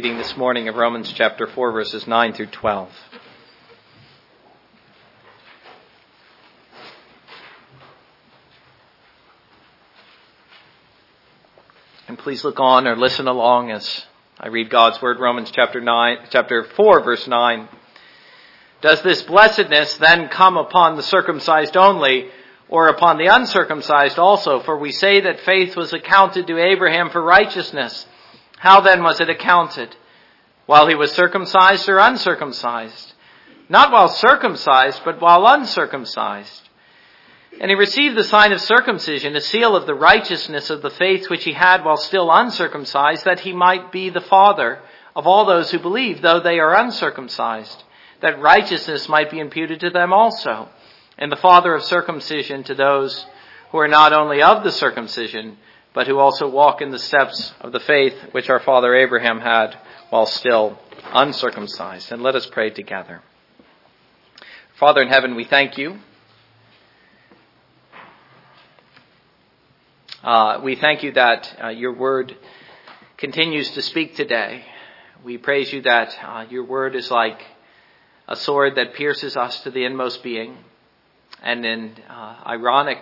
[0.00, 2.88] reading this morning of Romans chapter 4, verses 9 through 12.
[12.06, 14.06] And please look on or listen along as
[14.38, 17.68] I read God's word, Romans chapter 9, chapter 4, verse 9.
[18.80, 22.28] Does this blessedness then come upon the circumcised only,
[22.68, 24.60] or upon the uncircumcised also?
[24.60, 28.06] For we say that faith was accounted to Abraham for righteousness.
[28.58, 29.96] How then was it accounted?
[30.66, 33.14] While he was circumcised or uncircumcised?
[33.68, 36.68] Not while circumcised, but while uncircumcised.
[37.60, 41.28] And he received the sign of circumcision, a seal of the righteousness of the faith
[41.28, 44.80] which he had while still uncircumcised, that he might be the father
[45.16, 47.82] of all those who believe, though they are uncircumcised,
[48.20, 50.68] that righteousness might be imputed to them also,
[51.16, 53.26] and the father of circumcision to those
[53.70, 55.56] who are not only of the circumcision,
[55.94, 59.78] but who also walk in the steps of the faith which our father Abraham had
[60.10, 60.78] while still
[61.12, 62.12] uncircumcised.
[62.12, 63.22] And let us pray together.
[64.78, 65.98] Father in heaven, we thank you.
[70.22, 72.36] Uh, we thank you that uh, your word
[73.16, 74.64] continues to speak today.
[75.24, 77.40] We praise you that uh, your word is like
[78.28, 80.58] a sword that pierces us to the inmost being.
[81.42, 82.98] And in uh, ironic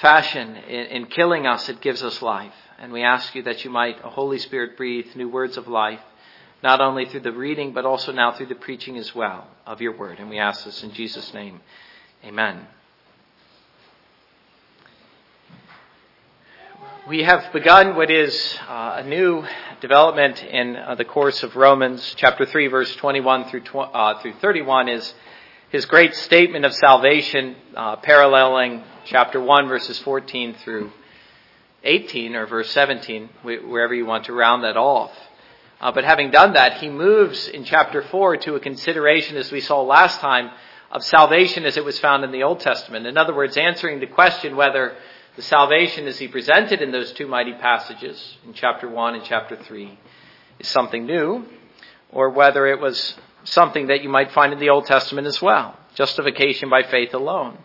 [0.00, 2.54] fashion in, in killing us, it gives us life.
[2.78, 6.00] And we ask you that you might, Holy Spirit, breathe new words of life,
[6.62, 9.96] not only through the reading, but also now through the preaching as well of your
[9.96, 10.18] word.
[10.18, 11.60] And we ask this in Jesus' name.
[12.24, 12.66] Amen.
[17.06, 19.44] We have begun what is uh, a new
[19.82, 24.32] development in uh, the course of Romans, chapter 3, verse 21 through, tw- uh, through
[24.40, 25.14] 31 is
[25.74, 30.92] his great statement of salvation, uh, paralleling chapter 1, verses 14 through
[31.82, 35.10] 18, or verse 17, wherever you want to round that off.
[35.80, 39.60] Uh, but having done that, he moves in chapter 4 to a consideration, as we
[39.60, 40.48] saw last time,
[40.92, 43.04] of salvation as it was found in the Old Testament.
[43.08, 44.94] In other words, answering the question whether
[45.34, 49.56] the salvation as he presented in those two mighty passages, in chapter 1 and chapter
[49.56, 49.98] 3,
[50.60, 51.44] is something new,
[52.12, 55.78] or whether it was something that you might find in the Old Testament as well.
[55.94, 57.58] Justification by faith alone.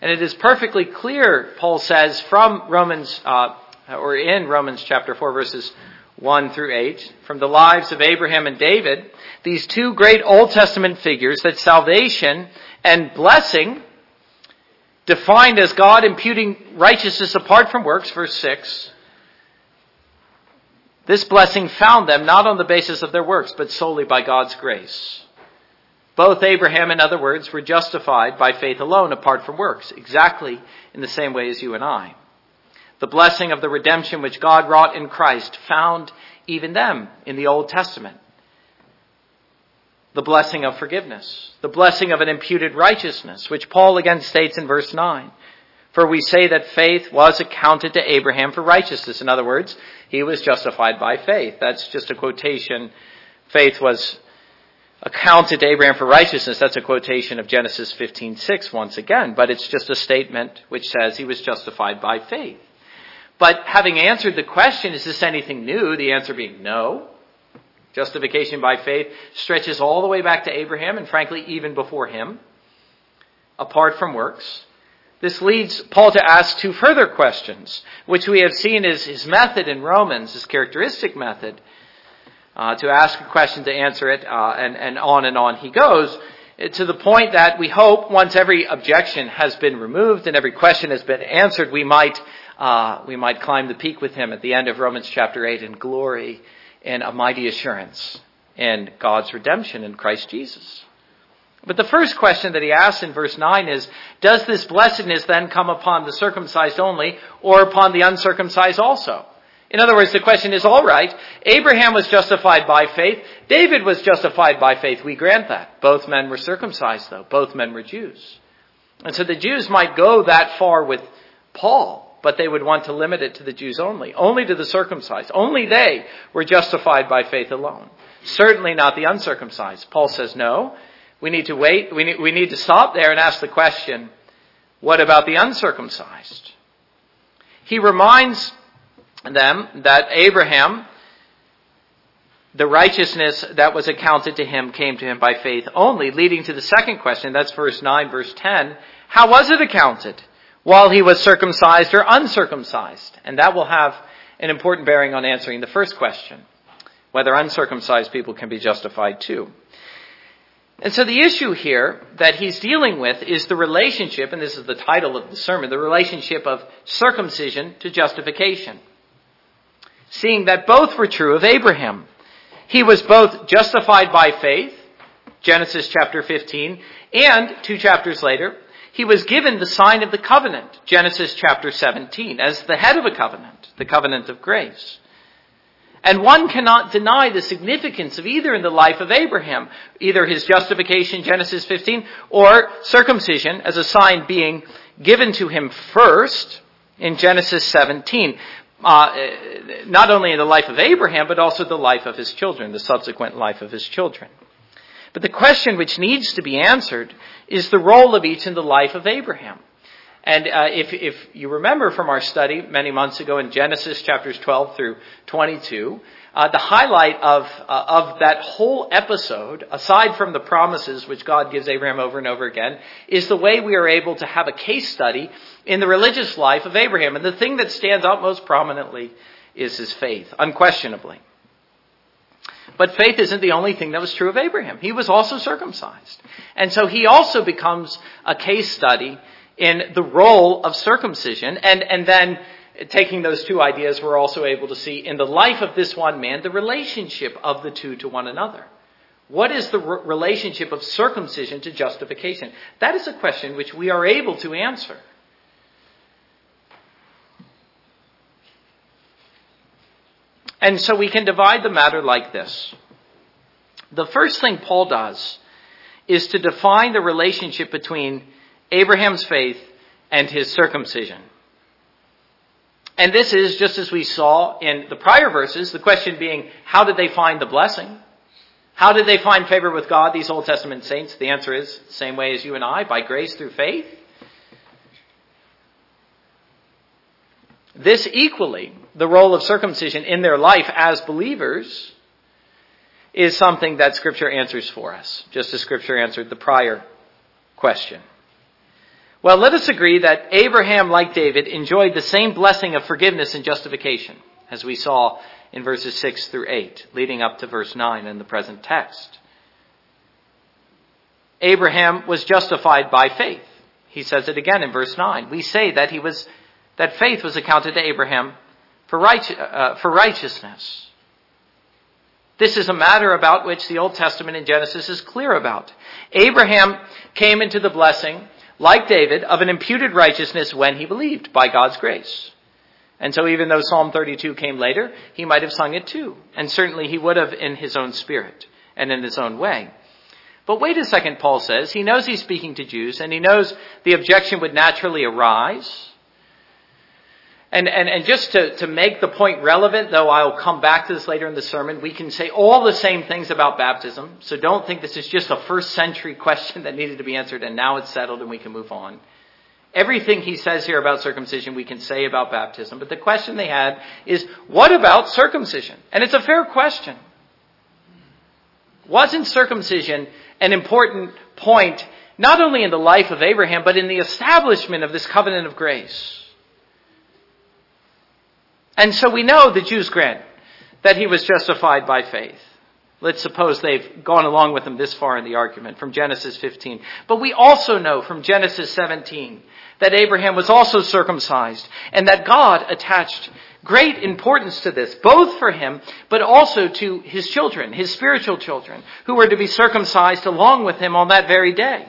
[0.00, 3.54] And it is perfectly clear, Paul says, from Romans, uh,
[3.88, 5.72] or in Romans chapter 4, verses
[6.16, 9.10] 1 through 8, from the lives of Abraham and David,
[9.42, 12.48] these two great Old Testament figures, that salvation
[12.82, 13.82] and blessing,
[15.06, 18.90] defined as God imputing righteousness apart from works, verse 6,
[21.06, 24.54] this blessing found them not on the basis of their works, but solely by God's
[24.54, 25.24] grace.
[26.16, 30.60] Both Abraham, in other words, were justified by faith alone apart from works, exactly
[30.94, 32.14] in the same way as you and I.
[33.00, 36.12] The blessing of the redemption which God wrought in Christ found
[36.46, 38.16] even them in the Old Testament.
[40.14, 44.68] The blessing of forgiveness, the blessing of an imputed righteousness, which Paul again states in
[44.68, 45.32] verse 9.
[45.94, 49.20] For we say that faith was accounted to Abraham for righteousness.
[49.20, 49.76] In other words,
[50.08, 51.54] he was justified by faith.
[51.60, 52.90] That's just a quotation.
[53.48, 54.18] Faith was
[55.02, 56.58] accounted to Abraham for righteousness.
[56.58, 61.16] That's a quotation of Genesis 15:6 once again, but it's just a statement which says
[61.16, 62.58] he was justified by faith.
[63.38, 65.96] But having answered the question, is this anything new?
[65.96, 67.08] The answer being no.
[67.92, 72.40] Justification by faith stretches all the way back to Abraham and frankly even before him,
[73.58, 74.64] apart from works.
[75.24, 79.68] This leads Paul to ask two further questions, which we have seen is his method
[79.68, 81.62] in Romans, his characteristic method
[82.54, 85.70] uh, to ask a question, to answer it, uh, and, and on and on he
[85.70, 86.14] goes,
[86.72, 90.90] to the point that we hope once every objection has been removed and every question
[90.90, 92.20] has been answered, we might,
[92.58, 95.62] uh, we might climb the peak with him at the end of Romans chapter 8
[95.62, 96.42] in glory
[96.84, 98.20] and a mighty assurance
[98.58, 100.84] in God's redemption in Christ Jesus.
[101.66, 103.88] But the first question that he asks in verse 9 is,
[104.20, 109.24] does this blessedness then come upon the circumcised only or upon the uncircumcised also?
[109.70, 111.12] In other words, the question is, all right,
[111.44, 113.24] Abraham was justified by faith.
[113.48, 115.02] David was justified by faith.
[115.02, 115.80] We grant that.
[115.80, 117.26] Both men were circumcised, though.
[117.28, 118.38] Both men were Jews.
[119.04, 121.00] And so the Jews might go that far with
[121.54, 124.64] Paul, but they would want to limit it to the Jews only, only to the
[124.64, 125.30] circumcised.
[125.34, 127.90] Only they were justified by faith alone.
[128.22, 129.90] Certainly not the uncircumcised.
[129.90, 130.76] Paul says, no,
[131.24, 131.90] we need to wait.
[131.94, 134.10] We need, we need to stop there and ask the question,
[134.80, 136.52] what about the uncircumcised?
[137.64, 138.52] He reminds
[139.24, 140.84] them that Abraham,
[142.54, 146.52] the righteousness that was accounted to him came to him by faith only, leading to
[146.52, 147.32] the second question.
[147.32, 148.76] That's verse 9, verse 10.
[149.08, 150.22] How was it accounted?
[150.62, 153.18] While he was circumcised or uncircumcised?
[153.24, 153.94] And that will have
[154.38, 156.42] an important bearing on answering the first question.
[157.12, 159.50] whether uncircumcised people can be justified too.
[160.80, 164.66] And so the issue here that he's dealing with is the relationship, and this is
[164.66, 168.80] the title of the sermon, the relationship of circumcision to justification.
[170.10, 172.06] Seeing that both were true of Abraham.
[172.66, 174.74] He was both justified by faith,
[175.42, 176.80] Genesis chapter 15,
[177.12, 178.56] and two chapters later,
[178.92, 183.04] he was given the sign of the covenant, Genesis chapter 17, as the head of
[183.04, 184.98] a covenant, the covenant of grace.
[186.04, 189.70] And one cannot deny the significance of either in the life of Abraham,
[190.00, 194.62] either his justification, Genesis 15, or circumcision as a sign being
[195.02, 196.60] given to him first
[196.98, 198.38] in Genesis 17.
[198.84, 199.16] Uh,
[199.86, 202.78] not only in the life of Abraham, but also the life of his children, the
[202.78, 204.30] subsequent life of his children.
[205.14, 207.14] But the question which needs to be answered
[207.48, 209.58] is the role of each in the life of Abraham.
[210.26, 214.38] And uh, if, if you remember from our study many months ago in Genesis chapters
[214.38, 216.00] 12 through 22,
[216.34, 221.52] uh, the highlight of, uh, of that whole episode, aside from the promises which God
[221.52, 224.52] gives Abraham over and over again, is the way we are able to have a
[224.52, 225.30] case study
[225.66, 227.16] in the religious life of Abraham.
[227.16, 229.12] And the thing that stands out most prominently
[229.54, 231.20] is his faith, unquestionably.
[232.78, 234.78] But faith isn't the only thing that was true of Abraham.
[234.78, 236.22] He was also circumcised.
[236.56, 239.18] And so he also becomes a case study
[239.56, 241.56] in the role of circumcision.
[241.58, 242.38] And, and then
[242.88, 246.20] taking those two ideas, we're also able to see in the life of this one
[246.20, 248.66] man the relationship of the two to one another.
[249.28, 252.52] What is the re- relationship of circumcision to justification?
[252.80, 254.96] That is a question which we are able to answer.
[260.60, 262.74] And so we can divide the matter like this.
[263.92, 265.38] The first thing Paul does
[266.08, 268.24] is to define the relationship between
[268.72, 269.58] Abraham's faith
[270.10, 271.20] and his circumcision.
[272.96, 276.84] And this is, just as we saw in the prior verses, the question being, how
[276.84, 277.98] did they find the blessing?
[278.74, 281.14] How did they find favor with God, these Old Testament saints?
[281.16, 283.86] The answer is same way as you and I, by grace through faith.
[287.76, 291.92] This equally, the role of circumcision in their life as believers,
[293.12, 296.84] is something that Scripture answers for us, just as Scripture answered the prior
[297.56, 298.00] question.
[299.24, 303.42] Well, let us agree that Abraham, like David, enjoyed the same blessing of forgiveness and
[303.42, 304.16] justification,
[304.50, 305.18] as we saw
[305.50, 309.18] in verses 6 through 8, leading up to verse 9 in the present text.
[311.40, 313.40] Abraham was justified by faith.
[313.88, 315.30] He says it again in verse 9.
[315.30, 316.28] We say that he was,
[316.76, 318.34] that faith was accounted to Abraham
[318.88, 320.90] for, right, uh, for righteousness.
[322.36, 325.72] This is a matter about which the Old Testament in Genesis is clear about.
[326.12, 326.76] Abraham
[327.14, 328.28] came into the blessing
[328.58, 332.30] like David, of an imputed righteousness when he believed by God's grace.
[333.00, 336.16] And so even though Psalm 32 came later, he might have sung it too.
[336.36, 338.46] And certainly he would have in his own spirit
[338.76, 339.70] and in his own way.
[340.46, 341.72] But wait a second, Paul says.
[341.72, 345.90] He knows he's speaking to Jews and he knows the objection would naturally arise.
[347.54, 350.94] And, and, and just to, to make the point relevant, though I'll come back to
[350.94, 354.16] this later in the sermon, we can say all the same things about baptism.
[354.18, 357.44] So don't think this is just a first century question that needed to be answered
[357.44, 358.98] and now it's settled and we can move on.
[359.72, 362.80] Everything he says here about circumcision we can say about baptism.
[362.80, 365.78] But the question they had is, what about circumcision?
[365.92, 366.96] And it's a fair question.
[368.88, 370.08] Wasn't circumcision
[370.40, 371.86] an important point
[372.18, 375.54] not only in the life of Abraham, but in the establishment of this covenant of
[375.54, 376.23] grace?
[378.76, 380.22] And so we know the Jews grant
[380.82, 382.38] that he was justified by faith.
[383.00, 386.80] Let's suppose they've gone along with him this far in the argument from Genesis 15.
[387.06, 389.42] But we also know from Genesis 17
[389.80, 393.30] that Abraham was also circumcised and that God attached
[393.64, 398.82] great importance to this, both for him, but also to his children, his spiritual children,
[399.06, 401.86] who were to be circumcised along with him on that very day.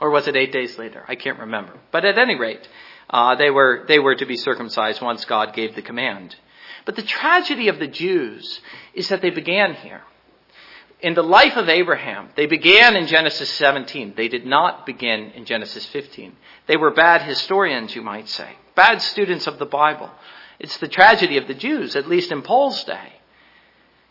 [0.00, 1.04] Or was it eight days later?
[1.06, 1.72] I can't remember.
[1.92, 2.66] But at any rate,
[3.12, 6.36] uh, they, were, they were to be circumcised once God gave the command.
[6.84, 8.60] But the tragedy of the Jews
[8.94, 10.02] is that they began here.
[11.00, 14.14] In the life of Abraham, they began in Genesis 17.
[14.16, 16.36] They did not begin in Genesis 15.
[16.68, 20.10] They were bad historians, you might say, bad students of the Bible.
[20.60, 23.14] It's the tragedy of the Jews, at least in Paul's day,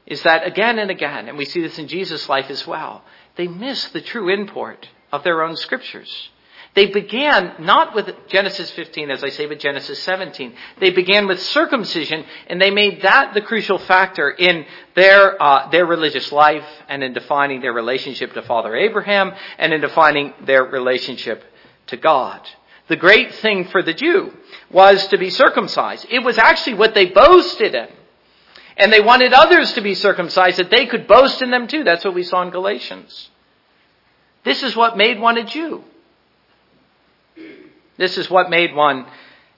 [0.06, 3.04] is that again and again, and we see this in Jesus' life as well,
[3.38, 6.30] they miss the true import of their own scriptures.
[6.74, 10.54] They began not with Genesis 15, as I say, but Genesis 17.
[10.80, 15.86] They began with circumcision, and they made that the crucial factor in their, uh, their
[15.86, 21.44] religious life and in defining their relationship to Father Abraham and in defining their relationship
[21.88, 22.40] to God.
[22.88, 24.32] The great thing for the Jew
[24.70, 26.08] was to be circumcised.
[26.10, 27.88] It was actually what they boasted in.
[28.78, 31.84] And they wanted others to be circumcised that they could boast in them too.
[31.84, 33.30] That's what we saw in Galatians.
[34.46, 35.84] This is what made one a Jew.
[38.02, 39.06] This is what made one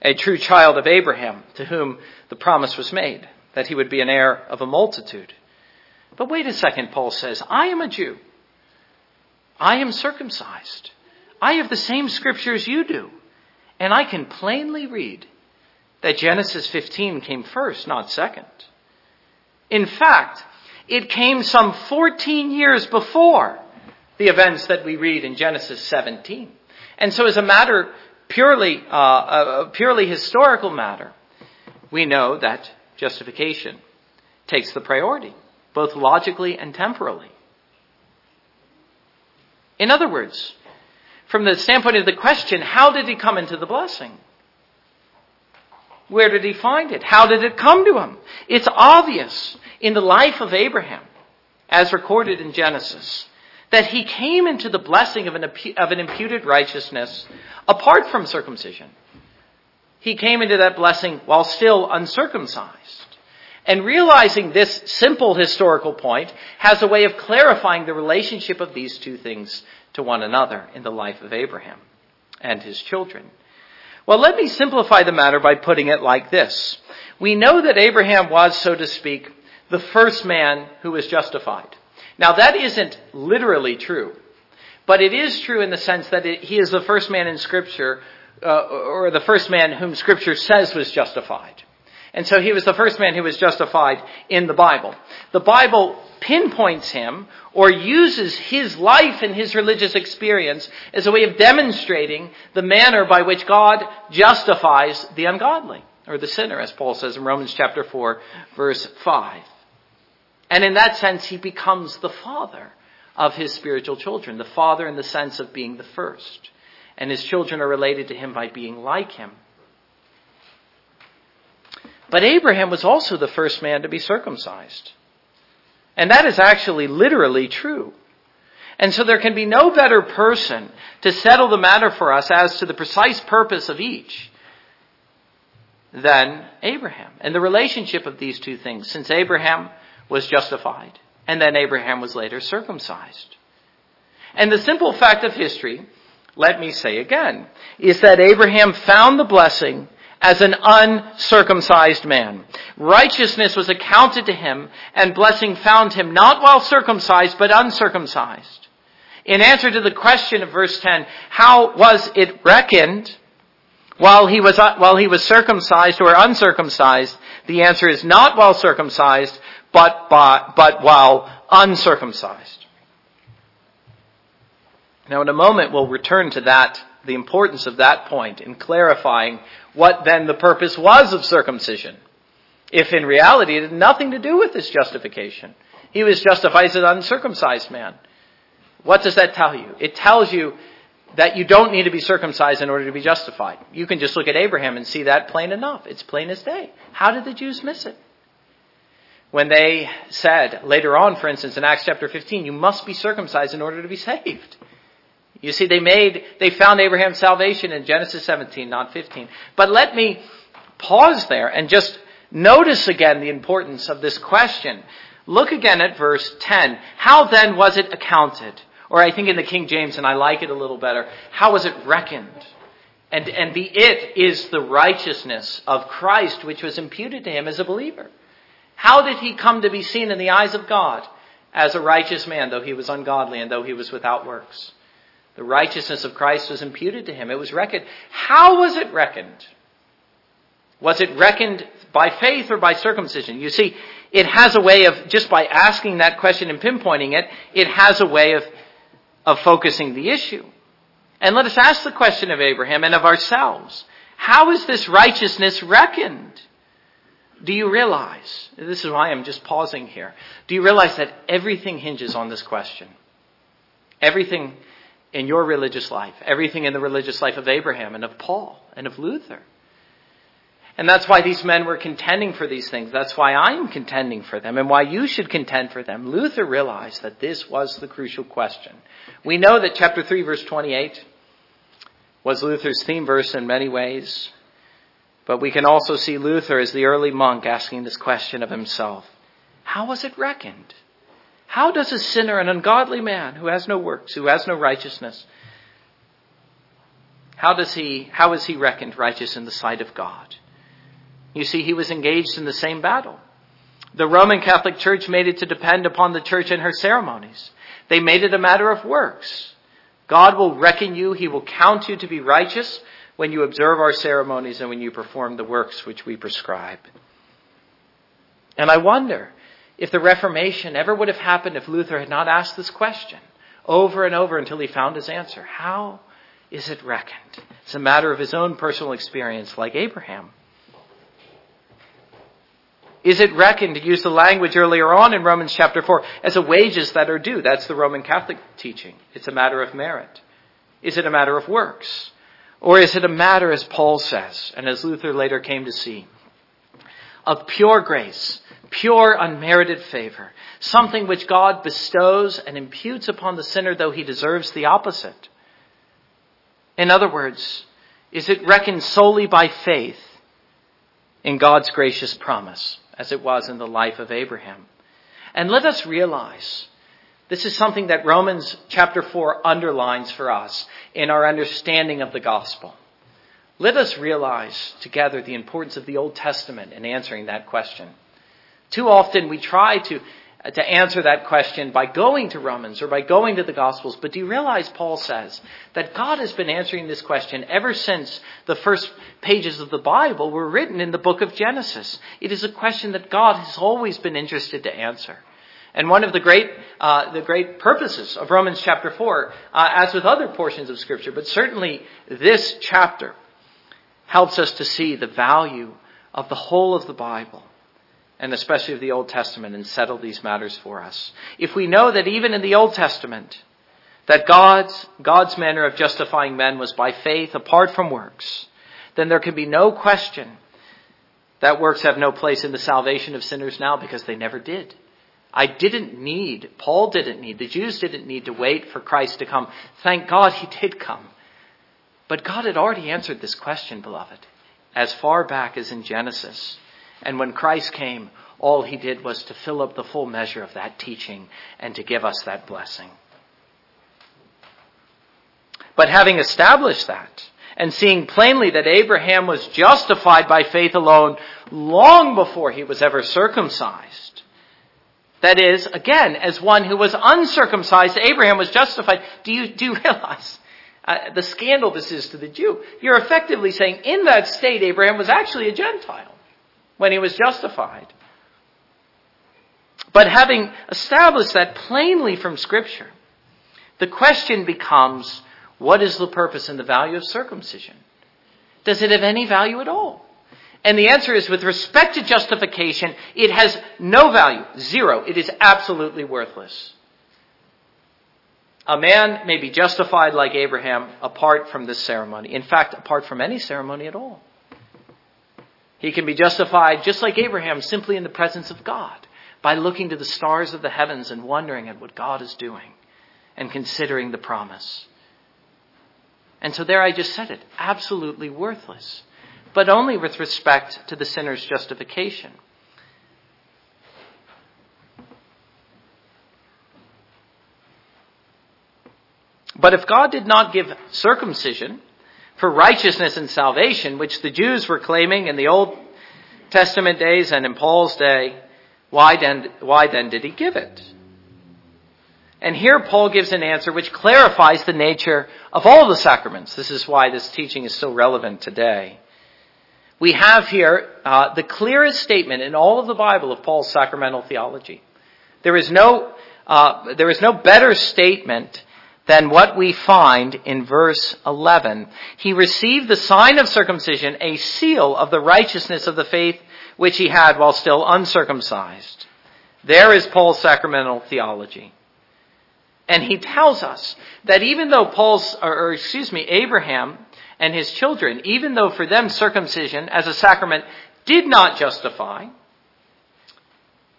[0.02, 1.96] a true child of Abraham, to whom
[2.28, 5.32] the promise was made, that he would be an heir of a multitude.
[6.14, 8.18] But wait a second, Paul says, I am a Jew.
[9.58, 10.90] I am circumcised.
[11.40, 13.08] I have the same scriptures you do.
[13.80, 15.24] And I can plainly read
[16.02, 18.44] that Genesis 15 came first, not second.
[19.70, 20.44] In fact,
[20.86, 23.58] it came some 14 years before
[24.18, 26.52] the events that we read in Genesis 17.
[26.98, 27.92] And so as a matter
[28.34, 31.12] purely, uh, a purely historical matter,
[31.90, 33.78] we know that justification
[34.48, 35.32] takes the priority,
[35.72, 37.30] both logically and temporally.
[39.78, 40.52] In other words,
[41.28, 44.12] from the standpoint of the question, how did he come into the blessing?
[46.08, 47.02] Where did he find it?
[47.02, 48.18] How did it come to him?
[48.48, 51.02] It's obvious in the life of Abraham,
[51.68, 53.26] as recorded in Genesis,
[53.74, 57.26] that he came into the blessing of an, of an imputed righteousness
[57.66, 58.88] apart from circumcision.
[59.98, 63.06] He came into that blessing while still uncircumcised.
[63.66, 68.98] And realizing this simple historical point has a way of clarifying the relationship of these
[68.98, 69.64] two things
[69.94, 71.80] to one another in the life of Abraham
[72.40, 73.30] and his children.
[74.06, 76.78] Well, let me simplify the matter by putting it like this.
[77.18, 79.32] We know that Abraham was, so to speak,
[79.70, 81.74] the first man who was justified.
[82.18, 84.14] Now that isn't literally true,
[84.86, 87.38] but it is true in the sense that it, he is the first man in
[87.38, 88.00] scripture,
[88.42, 91.62] uh, or the first man whom scripture says was justified.
[92.14, 94.94] And so he was the first man who was justified in the Bible.
[95.32, 101.24] The Bible pinpoints him or uses his life and his religious experience as a way
[101.24, 106.94] of demonstrating the manner by which God justifies the ungodly or the sinner, as Paul
[106.94, 108.20] says in Romans chapter 4
[108.56, 109.42] verse 5.
[110.54, 112.70] And in that sense, he becomes the father
[113.16, 116.50] of his spiritual children, the father in the sense of being the first.
[116.96, 119.32] And his children are related to him by being like him.
[122.08, 124.92] But Abraham was also the first man to be circumcised.
[125.96, 127.92] And that is actually literally true.
[128.78, 130.70] And so there can be no better person
[131.00, 134.30] to settle the matter for us as to the precise purpose of each
[135.92, 138.88] than Abraham and the relationship of these two things.
[138.88, 139.70] Since Abraham
[140.08, 143.36] was justified, and then Abraham was later circumcised.
[144.34, 145.86] And the simple fact of history,
[146.36, 147.46] let me say again,
[147.78, 149.88] is that Abraham found the blessing
[150.20, 152.44] as an uncircumcised man.
[152.76, 158.68] Righteousness was accounted to him, and blessing found him not while circumcised, but uncircumcised.
[159.24, 163.14] In answer to the question of verse 10, how was it reckoned
[163.98, 167.16] while he was, while he was circumcised or uncircumcised?
[167.46, 169.38] The answer is not while circumcised,
[169.74, 172.64] but, by, but while uncircumcised.
[175.10, 179.40] Now, in a moment, we'll return to that, the importance of that point in clarifying
[179.74, 181.96] what then the purpose was of circumcision.
[182.72, 185.54] If in reality it had nothing to do with his justification.
[185.90, 187.94] He was justified as an uncircumcised man.
[188.84, 189.74] What does that tell you?
[189.80, 190.54] It tells you
[191.16, 193.58] that you don't need to be circumcised in order to be justified.
[193.72, 195.86] You can just look at Abraham and see that plain enough.
[195.86, 196.72] It's plain as day.
[196.92, 197.96] How did the Jews miss it?
[199.34, 203.52] When they said later on, for instance, in Acts chapter 15, you must be circumcised
[203.52, 204.56] in order to be saved.
[205.40, 209.26] You see, they made, they found Abraham's salvation in Genesis 17, not 15.
[209.56, 210.22] But let me
[210.78, 211.98] pause there and just
[212.30, 214.84] notice again the importance of this question.
[215.26, 216.78] Look again at verse 10.
[216.96, 218.62] How then was it accounted?
[218.88, 221.54] Or I think in the King James, and I like it a little better, how
[221.54, 222.46] was it reckoned?
[223.10, 227.58] And, and the it is the righteousness of Christ which was imputed to him as
[227.58, 228.10] a believer.
[228.84, 231.08] How did he come to be seen in the eyes of God
[231.54, 234.72] as a righteous man, though he was ungodly and though he was without works?
[235.36, 237.30] The righteousness of Christ was imputed to him.
[237.30, 237.86] It was reckoned.
[238.10, 239.46] How was it reckoned?
[240.80, 243.40] Was it reckoned by faith or by circumcision?
[243.40, 243.74] You see,
[244.12, 247.24] it has a way of, just by asking that question and pinpointing it,
[247.54, 248.44] it has a way of,
[249.24, 250.44] of focusing the issue.
[251.22, 253.86] And let us ask the question of Abraham and of ourselves.
[254.18, 256.42] How is this righteousness reckoned?
[257.44, 260.14] Do you realize, this is why I'm just pausing here,
[260.48, 262.88] do you realize that everything hinges on this question?
[264.00, 264.54] Everything
[265.12, 268.86] in your religious life, everything in the religious life of Abraham and of Paul and
[268.86, 269.40] of Luther.
[270.76, 272.90] And that's why these men were contending for these things.
[272.90, 276.08] That's why I'm contending for them and why you should contend for them.
[276.10, 278.74] Luther realized that this was the crucial question.
[279.24, 281.04] We know that chapter 3 verse 28
[282.24, 284.30] was Luther's theme verse in many ways.
[285.26, 289.06] But we can also see Luther as the early monk asking this question of himself.
[289.62, 290.74] How was it reckoned?
[291.46, 295.26] How does a sinner, an ungodly man who has no works, who has no righteousness,
[297.36, 300.36] how does he, how is he reckoned righteous in the sight of God?
[301.34, 303.18] You see, he was engaged in the same battle.
[303.94, 307.50] The Roman Catholic Church made it to depend upon the church and her ceremonies.
[307.88, 309.54] They made it a matter of works.
[310.06, 312.80] God will reckon you, He will count you to be righteous
[313.16, 316.80] when you observe our ceremonies and when you perform the works which we prescribe.
[318.56, 319.32] And I wonder
[319.78, 323.18] if the Reformation ever would have happened if Luther had not asked this question
[323.66, 325.42] over and over until he found his answer.
[325.42, 326.00] How
[326.50, 327.44] is it reckoned?
[327.62, 330.30] It's a matter of his own personal experience, like Abraham.
[333.02, 336.42] Is it reckoned, to use the language earlier on in Romans chapter 4, as a
[336.42, 337.42] wages that are due?
[337.42, 338.94] That's the Roman Catholic teaching.
[339.12, 340.22] It's a matter of merit.
[340.82, 342.12] Is it a matter of works?
[342.64, 346.06] Or is it a matter, as Paul says, and as Luther later came to see,
[347.26, 348.40] of pure grace,
[348.70, 354.50] pure unmerited favor, something which God bestows and imputes upon the sinner though he deserves
[354.52, 355.28] the opposite?
[356.78, 357.66] In other words,
[358.10, 360.00] is it reckoned solely by faith
[361.22, 362.78] in God's gracious promise?
[362.98, 364.66] as it was in the life of Abraham.
[365.34, 366.68] And let us realize
[367.28, 372.20] this is something that Romans chapter 4 underlines for us in our understanding of the
[372.20, 372.74] gospel.
[373.58, 377.88] Let us realize together the importance of the Old Testament in answering that question.
[378.70, 380.00] Too often we try to
[380.52, 383.96] to answer that question by going to Romans or by going to the Gospels.
[383.96, 385.40] But do you realize Paul says
[385.72, 390.30] that God has been answering this question ever since the first pages of the Bible
[390.30, 391.98] were written in the book of Genesis?
[392.20, 395.16] It is a question that God has always been interested to answer.
[395.74, 396.50] And one of the great,
[396.80, 401.10] uh, the great purposes of Romans chapter 4, uh, as with other portions of Scripture,
[401.12, 403.14] but certainly this chapter,
[404.06, 405.74] helps us to see the value
[406.12, 407.42] of the whole of the Bible
[408.20, 411.12] and especially of the Old Testament and settle these matters for us.
[411.38, 413.42] If we know that even in the Old Testament,
[414.06, 418.46] that God's, God's manner of justifying men was by faith apart from works,
[418.94, 420.36] then there can be no question
[421.40, 424.74] that works have no place in the salvation of sinners now because they never did.
[425.36, 429.26] I didn't need, Paul didn't need, the Jews didn't need to wait for Christ to
[429.26, 429.48] come.
[429.82, 431.08] Thank God he did come.
[432.06, 434.26] But God had already answered this question, beloved,
[434.76, 436.56] as far back as in Genesis.
[437.02, 440.54] And when Christ came, all he did was to fill up the full measure of
[440.54, 442.90] that teaching and to give us that blessing.
[445.74, 451.16] But having established that, and seeing plainly that Abraham was justified by faith alone
[451.50, 454.22] long before he was ever circumcised.
[455.24, 459.00] That is, again, as one who was uncircumcised, Abraham was justified.
[459.22, 460.38] Do you, do you realize
[460.84, 462.62] uh, the scandal this is to the Jew?
[462.82, 466.14] You're effectively saying in that state, Abraham was actually a Gentile
[466.76, 467.86] when he was justified.
[469.94, 472.90] But having established that plainly from Scripture,
[473.78, 475.22] the question becomes
[475.56, 477.76] what is the purpose and the value of circumcision?
[478.64, 480.04] Does it have any value at all?
[480.64, 484.44] And the answer is with respect to justification, it has no value.
[484.58, 485.04] Zero.
[485.04, 486.72] It is absolutely worthless.
[488.66, 492.34] A man may be justified like Abraham apart from this ceremony.
[492.34, 494.22] In fact, apart from any ceremony at all.
[495.78, 499.06] He can be justified just like Abraham, simply in the presence of God,
[499.42, 502.72] by looking to the stars of the heavens and wondering at what God is doing
[503.36, 504.86] and considering the promise.
[506.40, 509.02] And so there I just said it absolutely worthless,
[509.54, 512.32] but only with respect to the sinner's justification.
[519.56, 521.80] But if God did not give circumcision,
[522.36, 525.78] for righteousness and salvation, which the Jews were claiming in the Old
[526.50, 528.40] Testament days and in Paul's day,
[528.90, 530.82] why then, why then did he give it?
[532.40, 536.54] And here Paul gives an answer which clarifies the nature of all the sacraments.
[536.54, 538.98] This is why this teaching is so relevant today.
[540.00, 544.22] We have here uh, the clearest statement in all of the Bible of Paul's sacramental
[544.22, 544.82] theology.
[545.42, 546.12] There is no,
[546.46, 548.64] uh, there is no better statement
[549.06, 551.88] than what we find in verse 11.
[552.16, 556.40] He received the sign of circumcision, a seal of the righteousness of the faith
[556.76, 559.06] which he had while still uncircumcised.
[559.62, 561.72] There is Paul's sacramental theology.
[562.88, 566.98] And he tells us that even though Paul's, or, excuse me, Abraham
[567.44, 570.64] and his children, even though for them circumcision as a sacrament
[571.04, 572.26] did not justify,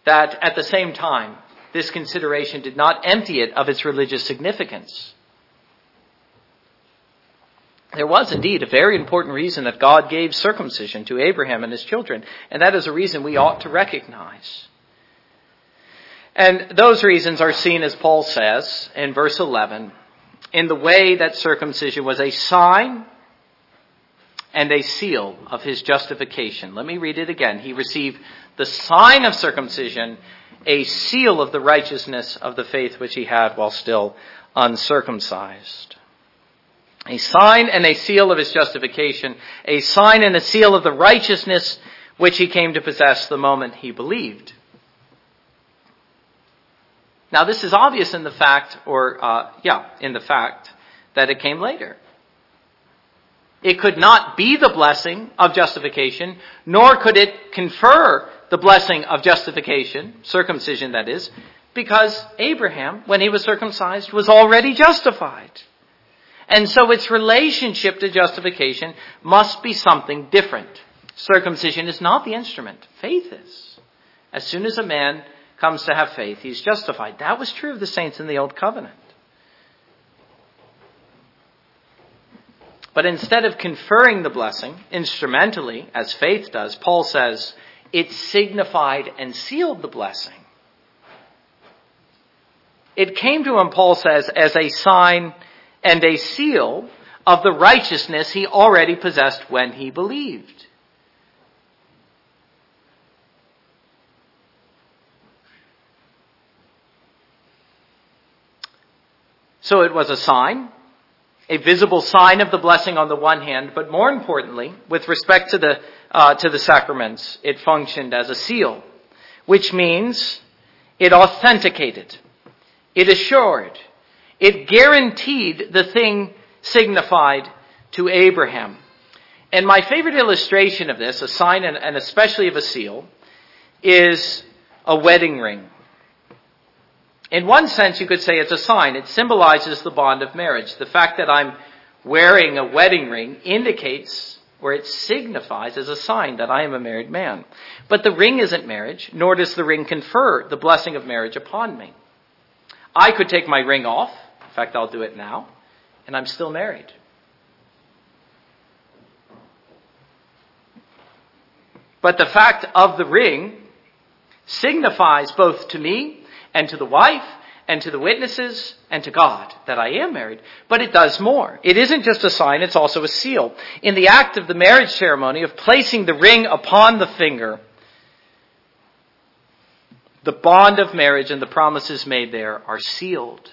[0.03, 1.36] that at the same time
[1.71, 5.13] this consideration did not empty it of its religious significance.
[7.93, 11.84] there was indeed a very important reason that God gave circumcision to Abraham and his
[11.84, 14.67] children, and that is a reason we ought to recognize.
[16.36, 19.93] And those reasons are seen, as Paul says in verse 11,
[20.51, 23.05] in the way that circumcision was a sign
[24.55, 26.73] and a seal of his justification.
[26.73, 27.59] Let me read it again.
[27.59, 28.17] He received
[28.55, 30.17] the sign of circumcision,
[30.65, 34.15] a seal of the righteousness of the faith which he had while still
[34.55, 35.97] uncircumcised.
[37.05, 40.93] A sign and a seal of his justification, a sign and a seal of the
[40.93, 41.77] righteousness
[42.17, 44.53] which he came to possess the moment he believed.
[47.29, 50.71] Now, this is obvious in the fact, or, uh, yeah, in the fact
[51.13, 51.97] that it came later.
[53.63, 59.23] It could not be the blessing of justification, nor could it confer the blessing of
[59.23, 61.29] justification, circumcision that is,
[61.73, 65.51] because Abraham, when he was circumcised, was already justified.
[66.47, 70.69] And so its relationship to justification must be something different.
[71.15, 72.87] Circumcision is not the instrument.
[73.01, 73.79] Faith is.
[74.31, 75.23] As soon as a man
[75.57, 77.19] comes to have faith, he's justified.
[77.19, 78.93] That was true of the saints in the Old Covenant.
[82.95, 87.53] But instead of conferring the blessing instrumentally, as faith does, Paul says,
[87.91, 90.34] it signified and sealed the blessing.
[92.95, 95.34] It came to him, Paul says, as a sign
[95.84, 96.89] and a seal
[97.27, 100.65] of the righteousness he already possessed when he believed.
[109.60, 110.69] So it was a sign,
[111.49, 115.51] a visible sign of the blessing on the one hand, but more importantly, with respect
[115.51, 115.79] to the,
[116.12, 118.84] uh, to the sacraments, it functioned as a seal,
[119.45, 120.41] which means
[120.97, 122.17] it authenticated,
[122.95, 123.77] it assured,
[124.39, 127.47] it guaranteed the thing signified
[127.91, 128.77] to Abraham.
[129.51, 133.08] And my favorite illustration of this, a sign and, and especially of a seal,
[133.84, 134.43] is
[134.86, 135.69] a wedding ring.
[137.36, 138.95] In one sense, you could say it's a sign.
[138.95, 140.74] It symbolizes the bond of marriage.
[140.78, 141.58] The fact that I'm
[142.06, 146.80] wearing a wedding ring indicates or it signifies as a sign that I am a
[146.80, 147.43] married man.
[147.89, 151.78] But the ring isn't marriage, nor does the ring confer the blessing of marriage upon
[151.78, 151.93] me.
[152.95, 154.12] I could take my ring off
[154.56, 155.50] in fact, I'll do it now.
[156.08, 156.86] And I'm still married.
[162.02, 163.58] But the fact of the ring
[164.45, 166.24] signifies both to me
[166.55, 167.27] and to the wife
[167.67, 170.41] and to the witnesses and to God that I am married.
[170.69, 171.59] But it does more.
[171.63, 173.53] It isn't just a sign, it's also a seal.
[173.83, 177.59] In the act of the marriage ceremony of placing the ring upon the finger,
[180.23, 183.51] the bond of marriage and the promises made there are sealed.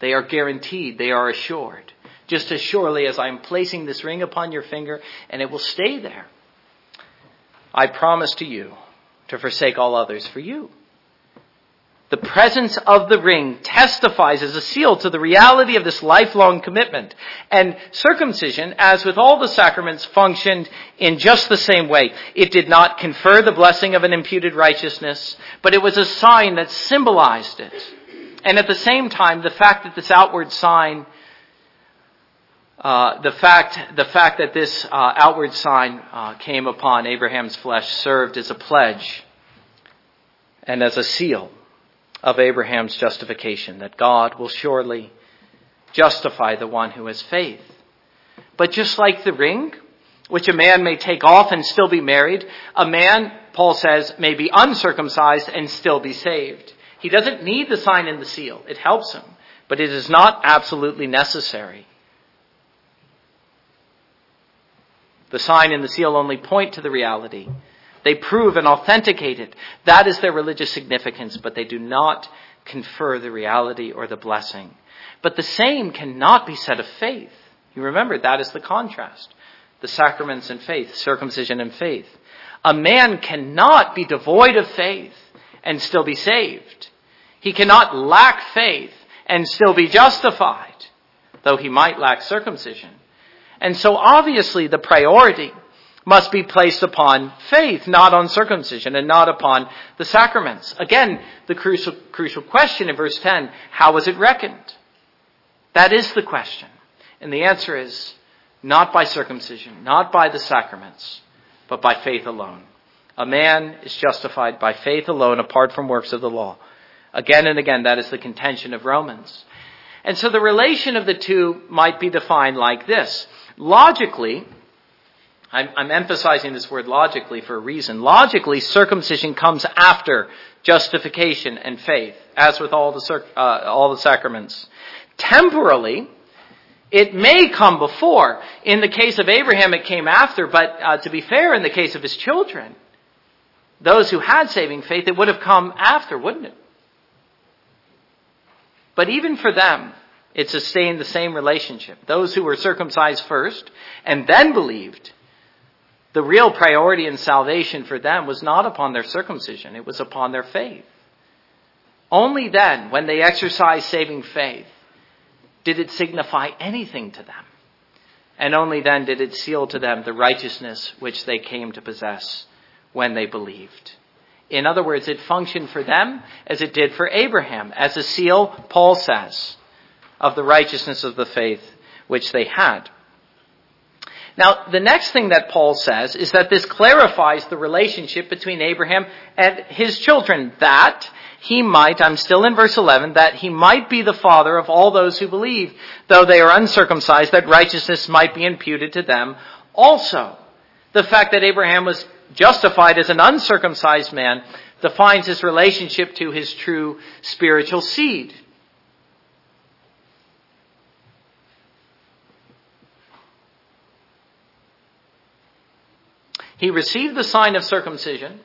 [0.00, 0.98] They are guaranteed.
[0.98, 1.92] They are assured.
[2.26, 6.00] Just as surely as I'm placing this ring upon your finger and it will stay
[6.00, 6.26] there.
[7.72, 8.72] I promise to you
[9.28, 10.70] to forsake all others for you.
[12.08, 16.60] The presence of the ring testifies as a seal to the reality of this lifelong
[16.60, 17.16] commitment.
[17.50, 22.12] And circumcision, as with all the sacraments, functioned in just the same way.
[22.36, 26.54] It did not confer the blessing of an imputed righteousness, but it was a sign
[26.56, 27.94] that symbolized it.
[28.44, 31.06] And at the same time, the fact that this outward sign,
[32.78, 37.92] uh, the fact, the fact that this uh, outward sign uh, came upon Abraham's flesh
[37.96, 39.24] served as a pledge
[40.62, 41.50] and as a seal
[42.22, 45.12] of Abraham's justification, that God will surely
[45.92, 47.60] justify the one who has faith.
[48.56, 49.72] But just like the ring,
[50.28, 54.34] which a man may take off and still be married, a man, Paul says, may
[54.34, 56.72] be uncircumcised and still be saved.
[57.00, 58.62] He doesn't need the sign and the seal.
[58.68, 59.24] It helps him,
[59.68, 61.86] but it is not absolutely necessary.
[65.30, 67.48] The sign and the seal only point to the reality.
[68.06, 69.56] They prove and authenticate it.
[69.84, 72.28] That is their religious significance, but they do not
[72.64, 74.76] confer the reality or the blessing.
[75.22, 77.32] But the same cannot be said of faith.
[77.74, 79.34] You remember, that is the contrast.
[79.80, 82.06] The sacraments and faith, circumcision and faith.
[82.64, 85.16] A man cannot be devoid of faith
[85.64, 86.90] and still be saved.
[87.40, 88.94] He cannot lack faith
[89.26, 90.86] and still be justified,
[91.42, 92.90] though he might lack circumcision.
[93.60, 95.50] And so obviously the priority
[96.06, 100.72] must be placed upon faith, not on circumcision, and not upon the sacraments.
[100.78, 104.74] Again, the crucial, crucial question in verse 10, how was it reckoned?
[105.74, 106.68] That is the question.
[107.20, 108.14] And the answer is
[108.62, 111.22] not by circumcision, not by the sacraments,
[111.68, 112.62] but by faith alone.
[113.18, 116.56] A man is justified by faith alone apart from works of the law.
[117.12, 119.44] Again and again, that is the contention of Romans.
[120.04, 123.26] And so the relation of the two might be defined like this.
[123.56, 124.46] Logically,
[125.52, 128.02] I'm, I'm, emphasizing this word logically for a reason.
[128.02, 130.28] Logically, circumcision comes after
[130.62, 134.68] justification and faith, as with all the, uh, all the sacraments.
[135.16, 136.08] Temporally,
[136.90, 138.42] it may come before.
[138.64, 141.70] In the case of Abraham, it came after, but uh, to be fair, in the
[141.70, 142.74] case of his children,
[143.80, 146.54] those who had saving faith, it would have come after, wouldn't it?
[148.94, 149.92] But even for them,
[150.34, 151.98] it sustained the same relationship.
[152.06, 153.70] Those who were circumcised first
[154.04, 155.12] and then believed,
[156.16, 160.32] the real priority in salvation for them was not upon their circumcision, it was upon
[160.32, 160.86] their faith.
[162.10, 164.64] Only then, when they exercised saving faith,
[165.62, 167.44] did it signify anything to them.
[168.38, 172.46] And only then did it seal to them the righteousness which they came to possess
[172.94, 173.92] when they believed.
[174.48, 178.46] In other words, it functioned for them as it did for Abraham, as a seal,
[178.70, 179.58] Paul says,
[180.18, 181.60] of the righteousness of the faith
[182.06, 182.88] which they had.
[184.36, 189.06] Now, the next thing that Paul says is that this clarifies the relationship between Abraham
[189.36, 194.02] and his children, that he might, I'm still in verse 11, that he might be
[194.02, 195.72] the father of all those who believe,
[196.08, 199.36] though they are uncircumcised, that righteousness might be imputed to them
[199.74, 200.36] also.
[200.92, 204.42] The fact that Abraham was justified as an uncircumcised man
[204.82, 208.34] defines his relationship to his true spiritual seed.
[216.58, 218.40] He received the sign of circumcision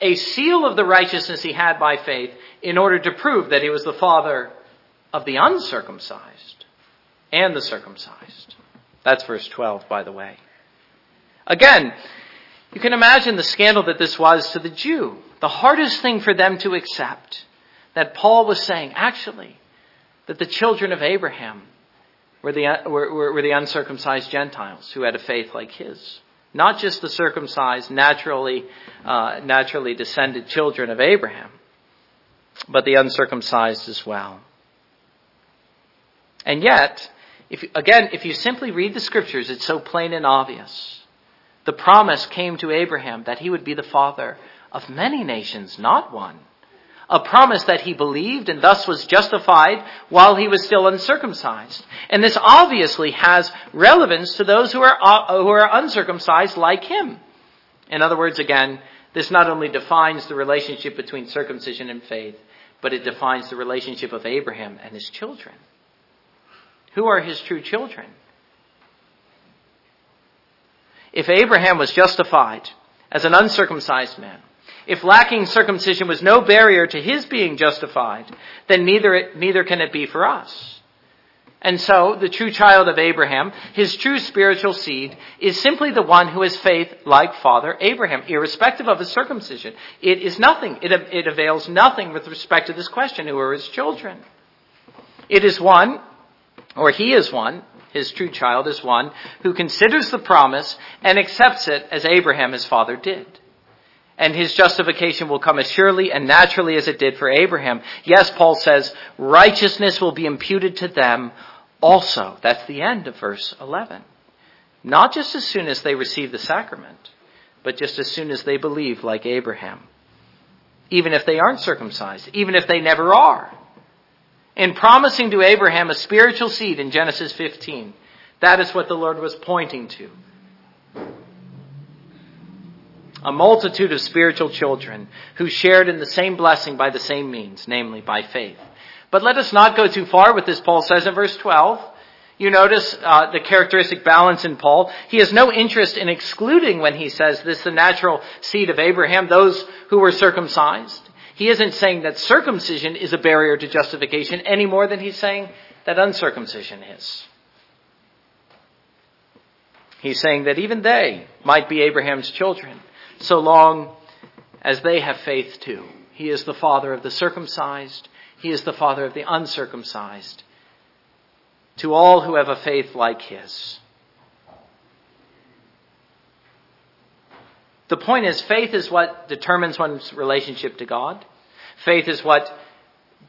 [0.00, 2.30] a seal of the righteousness he had by faith
[2.62, 4.50] in order to prove that he was the father
[5.12, 6.64] of the uncircumcised
[7.32, 8.54] and the circumcised.
[9.04, 10.36] That's verse 12, by the way.
[11.46, 11.94] Again,
[12.72, 15.18] you can imagine the scandal that this was to the Jew.
[15.40, 17.44] The hardest thing for them to accept
[17.94, 19.56] that Paul was saying, actually,
[20.26, 21.62] that the children of Abraham
[22.42, 26.20] were the, were, were the uncircumcised Gentiles who had a faith like his.
[26.54, 28.64] Not just the circumcised, naturally,
[29.04, 31.50] uh, naturally descended children of Abraham,
[32.68, 34.40] but the uncircumcised as well.
[36.46, 37.10] And yet,
[37.50, 41.00] if, again, if you simply read the scriptures, it's so plain and obvious.
[41.64, 44.36] The promise came to Abraham that he would be the father
[44.70, 46.38] of many nations, not one
[47.08, 51.84] a promise that he believed and thus was justified while he was still uncircumcised.
[52.10, 57.18] And this obviously has relevance to those who are, uh, who are uncircumcised like him.
[57.90, 58.80] In other words, again,
[59.12, 62.36] this not only defines the relationship between circumcision and faith,
[62.80, 65.54] but it defines the relationship of Abraham and his children.
[66.94, 68.06] Who are his true children?
[71.12, 72.68] If Abraham was justified
[73.10, 74.40] as an uncircumcised man,
[74.86, 78.34] if lacking circumcision was no barrier to his being justified,
[78.68, 80.80] then neither, neither can it be for us.
[81.62, 86.28] And so, the true child of Abraham, his true spiritual seed, is simply the one
[86.28, 89.72] who has faith like Father Abraham, irrespective of his circumcision.
[90.02, 90.78] It is nothing.
[90.82, 94.18] It, it avails nothing with respect to this question who are his children.
[95.30, 96.00] It is one,
[96.76, 97.62] or he is one,
[97.94, 102.66] his true child is one, who considers the promise and accepts it as Abraham, his
[102.66, 103.40] father, did
[104.16, 107.82] and his justification will come as surely and naturally as it did for Abraham.
[108.04, 111.32] Yes, Paul says, righteousness will be imputed to them
[111.80, 112.38] also.
[112.40, 114.02] That's the end of verse 11.
[114.84, 117.10] Not just as soon as they receive the sacrament,
[117.62, 119.80] but just as soon as they believe like Abraham.
[120.90, 123.52] Even if they aren't circumcised, even if they never are.
[124.54, 127.94] In promising to Abraham a spiritual seed in Genesis 15,
[128.40, 130.10] that is what the Lord was pointing to
[133.24, 137.66] a multitude of spiritual children who shared in the same blessing by the same means,
[137.66, 138.58] namely by faith.
[139.10, 141.80] But let us not go too far with this, Paul says in verse 12.
[142.36, 144.90] You notice uh, the characteristic balance in Paul.
[145.08, 149.28] He has no interest in excluding when he says this, the natural seed of Abraham,
[149.28, 151.00] those who were circumcised.
[151.36, 155.48] He isn't saying that circumcision is a barrier to justification any more than he's saying
[155.86, 157.24] that uncircumcision is.
[160.00, 162.78] He's saying that even they might be Abraham's children
[163.20, 163.94] so long
[164.62, 165.84] as they have faith too.
[166.12, 168.08] He is the father of the circumcised.
[168.40, 170.42] He is the father of the uncircumcised.
[171.78, 173.80] To all who have a faith like his.
[177.88, 181.24] The point is, faith is what determines one's relationship to God.
[181.84, 182.50] Faith is what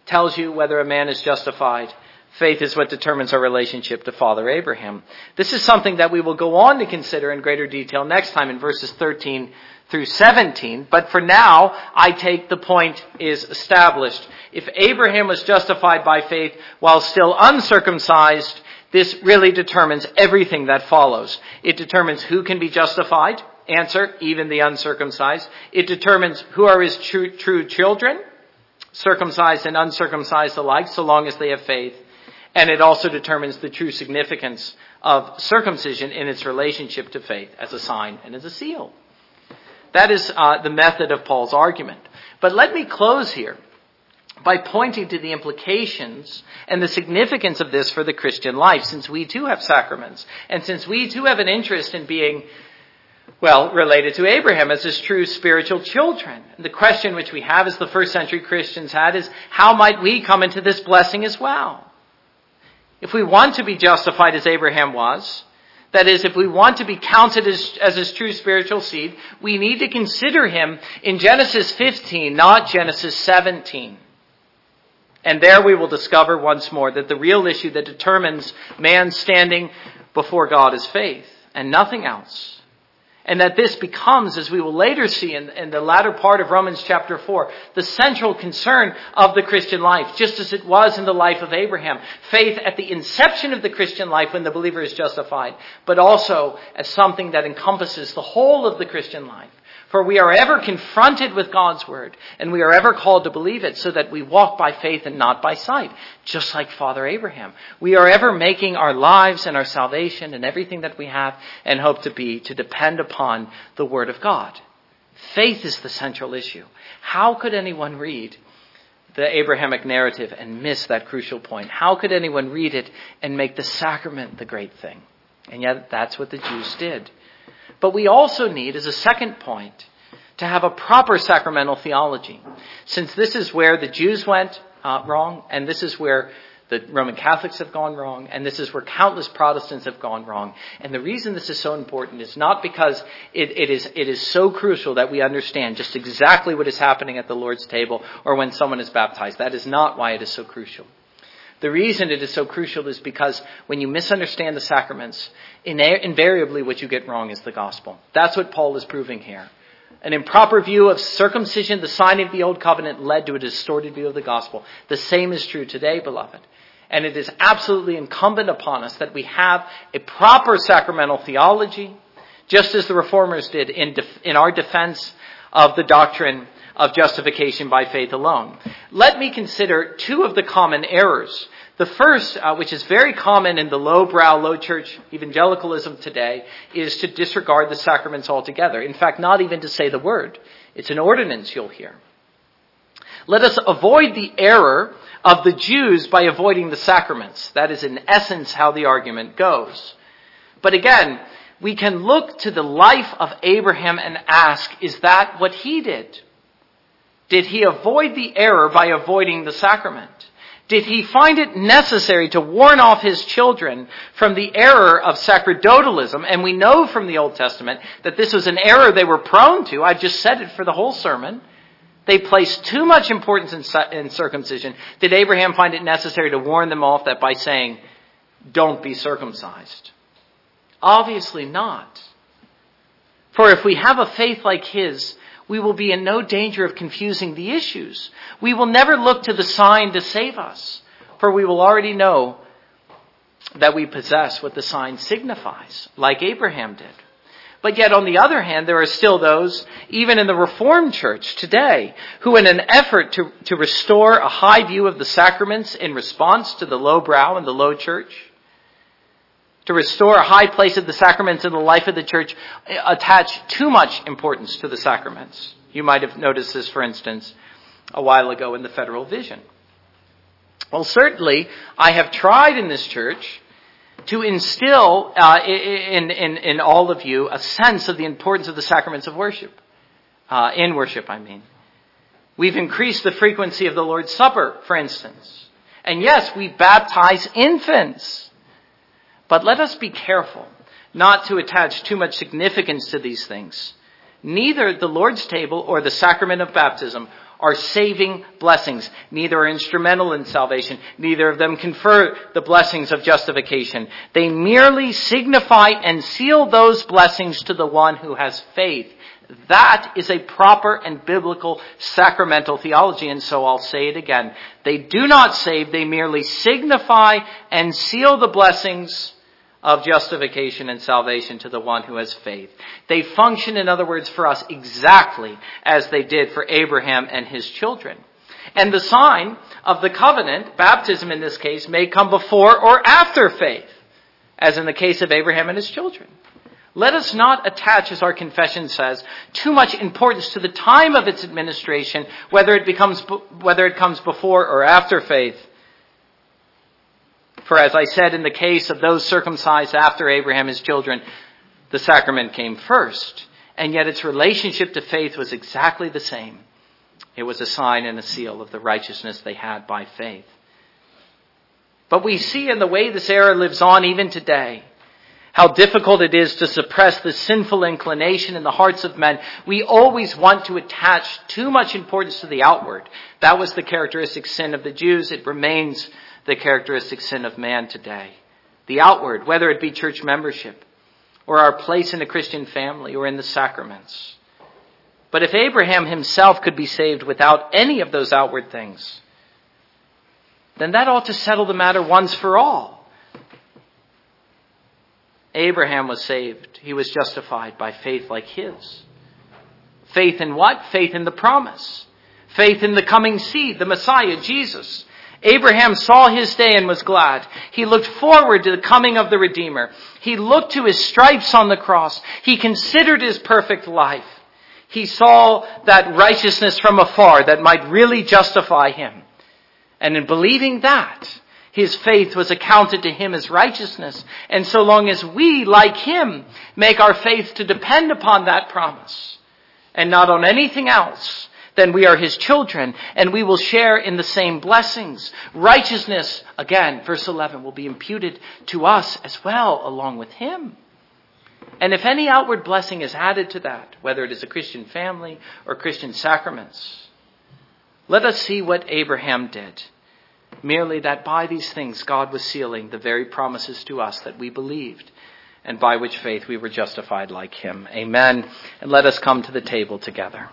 [0.05, 1.93] tells you whether a man is justified.
[2.39, 5.03] Faith is what determines our relationship to Father Abraham.
[5.37, 8.49] This is something that we will go on to consider in greater detail next time
[8.49, 9.53] in verses 13
[9.89, 10.87] through 17.
[10.91, 14.27] But for now, I take the point is established.
[14.51, 18.59] If Abraham was justified by faith while still uncircumcised,
[18.91, 21.39] this really determines everything that follows.
[21.63, 23.41] It determines who can be justified.
[23.69, 25.47] Answer, even the uncircumcised.
[25.71, 28.19] It determines who are his true, true children,
[28.91, 31.95] circumcised and uncircumcised alike, so long as they have faith.
[32.55, 37.73] And it also determines the true significance of circumcision in its relationship to faith as
[37.73, 38.93] a sign and as a seal.
[39.93, 41.99] That is uh, the method of Paul's argument.
[42.41, 43.57] But let me close here
[44.43, 49.09] by pointing to the implications and the significance of this for the Christian life, since
[49.09, 52.43] we too have sacraments, and since we too have an interest in being,
[53.41, 56.43] well, related to Abraham as his true spiritual children.
[56.59, 60.21] The question which we have, as the first century Christians had, is how might we
[60.21, 61.91] come into this blessing as well?
[63.01, 65.43] If we want to be justified as Abraham was,
[65.91, 69.57] that is, if we want to be counted as, as, his true spiritual seed, we
[69.57, 73.97] need to consider him in Genesis 15, not Genesis 17.
[75.23, 79.71] And there we will discover once more that the real issue that determines man's standing
[80.13, 82.61] before God is faith and nothing else.
[83.27, 86.51] And that this becomes, as we will later see in, in, the latter part of
[86.51, 91.05] Romans chapter 4, the central concern of the Christian life, just as it was in
[91.05, 91.99] the life of Abraham.
[92.29, 95.55] Faith at the inception of the Christian life when the believer is justified,
[95.87, 99.49] but also as something that encompasses the whole of the Christian life.
[99.95, 103.63] For we are ever confronted with God's word, and we are ever called to believe
[103.63, 105.89] it so that we walk by faith and not by sight,
[106.25, 107.53] just like Father Abraham.
[107.79, 111.79] We are ever making our lives and our salvation and everything that we have and
[111.79, 114.59] hope to be to depend upon the word of God.
[115.33, 116.65] Faith is the central issue.
[116.99, 118.35] How could anyone read
[119.15, 121.69] the Abrahamic narrative and miss that crucial point?
[121.69, 125.01] How could anyone read it and make the sacrament the great thing?
[125.49, 127.09] And yet that's what the Jews did.
[127.79, 129.85] But we also need, as a second point,
[130.37, 132.41] to have a proper sacramental theology.
[132.85, 136.31] Since this is where the Jews went uh, wrong, and this is where
[136.69, 140.55] the Roman Catholics have gone wrong, and this is where countless Protestants have gone wrong.
[140.81, 144.19] And the reason this is so important is not because it, it, is, it is
[144.27, 148.35] so crucial that we understand just exactly what is happening at the Lord's table or
[148.35, 149.37] when someone is baptized.
[149.37, 150.87] That is not why it is so crucial.
[151.61, 155.29] The reason it is so crucial is because when you misunderstand the sacraments,
[155.63, 157.97] invariably what you get wrong is the gospel.
[158.13, 159.49] That's what Paul is proving here.
[160.01, 163.95] An improper view of circumcision, the sign of the old covenant, led to a distorted
[163.95, 164.63] view of the gospel.
[164.89, 166.41] The same is true today, beloved.
[166.89, 171.95] And it is absolutely incumbent upon us that we have a proper sacramental theology,
[172.47, 175.13] just as the reformers did in, def- in our defense
[175.51, 178.57] of the doctrine of justification by faith alone.
[178.91, 181.47] Let me consider two of the common errors.
[181.77, 186.97] The first, uh, which is very common in the lowbrow, low church evangelicalism today, is
[186.97, 188.81] to disregard the sacraments altogether.
[188.81, 190.39] In fact, not even to say the word.
[190.73, 191.95] It's an ordinance you'll hear.
[193.27, 197.49] Let us avoid the error of the Jews by avoiding the sacraments.
[197.51, 199.95] That is, in essence, how the argument goes.
[200.61, 201.19] But again,
[201.59, 206.21] we can look to the life of Abraham and ask, is that what he did?
[207.29, 210.11] Did he avoid the error by avoiding the sacrament?
[210.67, 216.25] Did he find it necessary to warn off his children from the error of sacerdotalism?
[216.27, 219.65] And we know from the Old Testament that this was an error they were prone
[219.65, 219.83] to.
[219.83, 221.41] I've just said it for the whole sermon.
[222.07, 223.53] They placed too much importance
[223.91, 224.75] in, circumcision.
[224.99, 227.77] Did Abraham find it necessary to warn them off that by saying,
[228.51, 229.91] don't be circumcised?
[230.81, 232.01] Obviously not.
[233.33, 235.15] For if we have a faith like his,
[235.47, 238.09] we will be in no danger of confusing the issues.
[238.41, 240.81] We will never look to the sign to save us,
[241.19, 242.37] for we will already know
[243.55, 246.87] that we possess what the sign signifies, like Abraham did.
[247.61, 251.35] But yet, on the other hand, there are still those, even in the Reformed Church
[251.35, 255.95] today, who, in an effort to, to restore a high view of the sacraments in
[255.95, 258.13] response to the low brow and the low church,
[259.65, 262.35] to restore a high place of the sacraments in the life of the church
[262.67, 265.55] attach too much importance to the sacraments.
[265.73, 267.33] You might have noticed this, for instance,
[267.93, 269.41] a while ago in the federal vision.
[270.71, 271.47] Well, certainly,
[271.77, 273.41] I have tried in this church
[274.07, 278.55] to instill uh, in, in, in all of you a sense of the importance of
[278.55, 279.51] the sacraments of worship.
[280.29, 281.43] Uh, in worship, I mean.
[282.37, 285.45] We've increased the frequency of the Lord's Supper, for instance.
[285.83, 288.31] And yes, we baptize infants.
[289.27, 290.47] But let us be careful
[290.93, 293.73] not to attach too much significance to these things.
[294.23, 297.07] Neither the Lord's table or the sacrament of baptism
[297.39, 298.89] are saving blessings.
[299.11, 300.79] Neither are instrumental in salvation.
[300.97, 303.87] Neither of them confer the blessings of justification.
[304.13, 308.91] They merely signify and seal those blessings to the one who has faith.
[309.47, 314.33] That is a proper and biblical sacramental theology, and so I'll say it again.
[314.63, 317.19] They do not save, they merely signify
[317.51, 319.13] and seal the blessings
[319.65, 322.51] of justification and salvation to the one who has faith.
[322.87, 327.49] They function, in other words, for us exactly as they did for Abraham and his
[327.49, 327.97] children.
[328.53, 333.31] And the sign of the covenant, baptism in this case, may come before or after
[333.31, 333.65] faith,
[334.37, 336.09] as in the case of Abraham and his children.
[336.75, 339.03] Let us not attach, as our confession says,
[339.33, 343.01] too much importance to the time of its administration, whether it becomes,
[343.41, 345.37] whether it comes before or after faith.
[347.45, 351.01] For as I said, in the case of those circumcised after Abraham, his children,
[351.71, 353.25] the sacrament came first.
[353.57, 356.39] And yet its relationship to faith was exactly the same.
[357.15, 360.25] It was a sign and a seal of the righteousness they had by faith.
[361.87, 364.63] But we see in the way this error lives on even today,
[365.31, 369.19] how difficult it is to suppress the sinful inclination in the hearts of men.
[369.45, 372.89] We always want to attach too much importance to the outward.
[373.19, 375.11] That was the characteristic sin of the Jews.
[375.11, 375.89] It remains
[376.25, 378.11] the characteristic sin of man today.
[378.67, 380.63] The outward, whether it be church membership,
[381.27, 384.15] or our place in the Christian family, or in the sacraments.
[385.11, 389.01] But if Abraham himself could be saved without any of those outward things,
[390.57, 392.87] then that ought to settle the matter once for all.
[395.33, 396.59] Abraham was saved.
[396.61, 398.83] He was justified by faith like his.
[399.93, 400.61] Faith in what?
[400.71, 401.85] Faith in the promise.
[402.35, 404.84] Faith in the coming seed, the Messiah, Jesus.
[405.23, 407.25] Abraham saw his day and was glad.
[407.51, 409.71] He looked forward to the coming of the Redeemer.
[410.01, 412.01] He looked to his stripes on the cross.
[412.23, 414.05] He considered his perfect life.
[414.67, 419.03] He saw that righteousness from afar that might really justify him.
[419.79, 424.03] And in believing that, his faith was accounted to him as righteousness.
[424.29, 429.17] And so long as we, like him, make our faith to depend upon that promise
[429.73, 433.97] and not on anything else, then we are his children and we will share in
[433.97, 435.11] the same blessings.
[435.33, 440.57] Righteousness, again, verse 11, will be imputed to us as well along with him.
[441.59, 445.19] And if any outward blessing is added to that, whether it is a Christian family
[445.45, 446.89] or Christian sacraments,
[447.87, 449.63] let us see what Abraham did.
[450.43, 454.29] Merely that by these things God was sealing the very promises to us that we
[454.29, 454.91] believed
[455.45, 457.67] and by which faith we were justified like him.
[457.71, 458.27] Amen.
[458.59, 460.29] And let us come to the table together.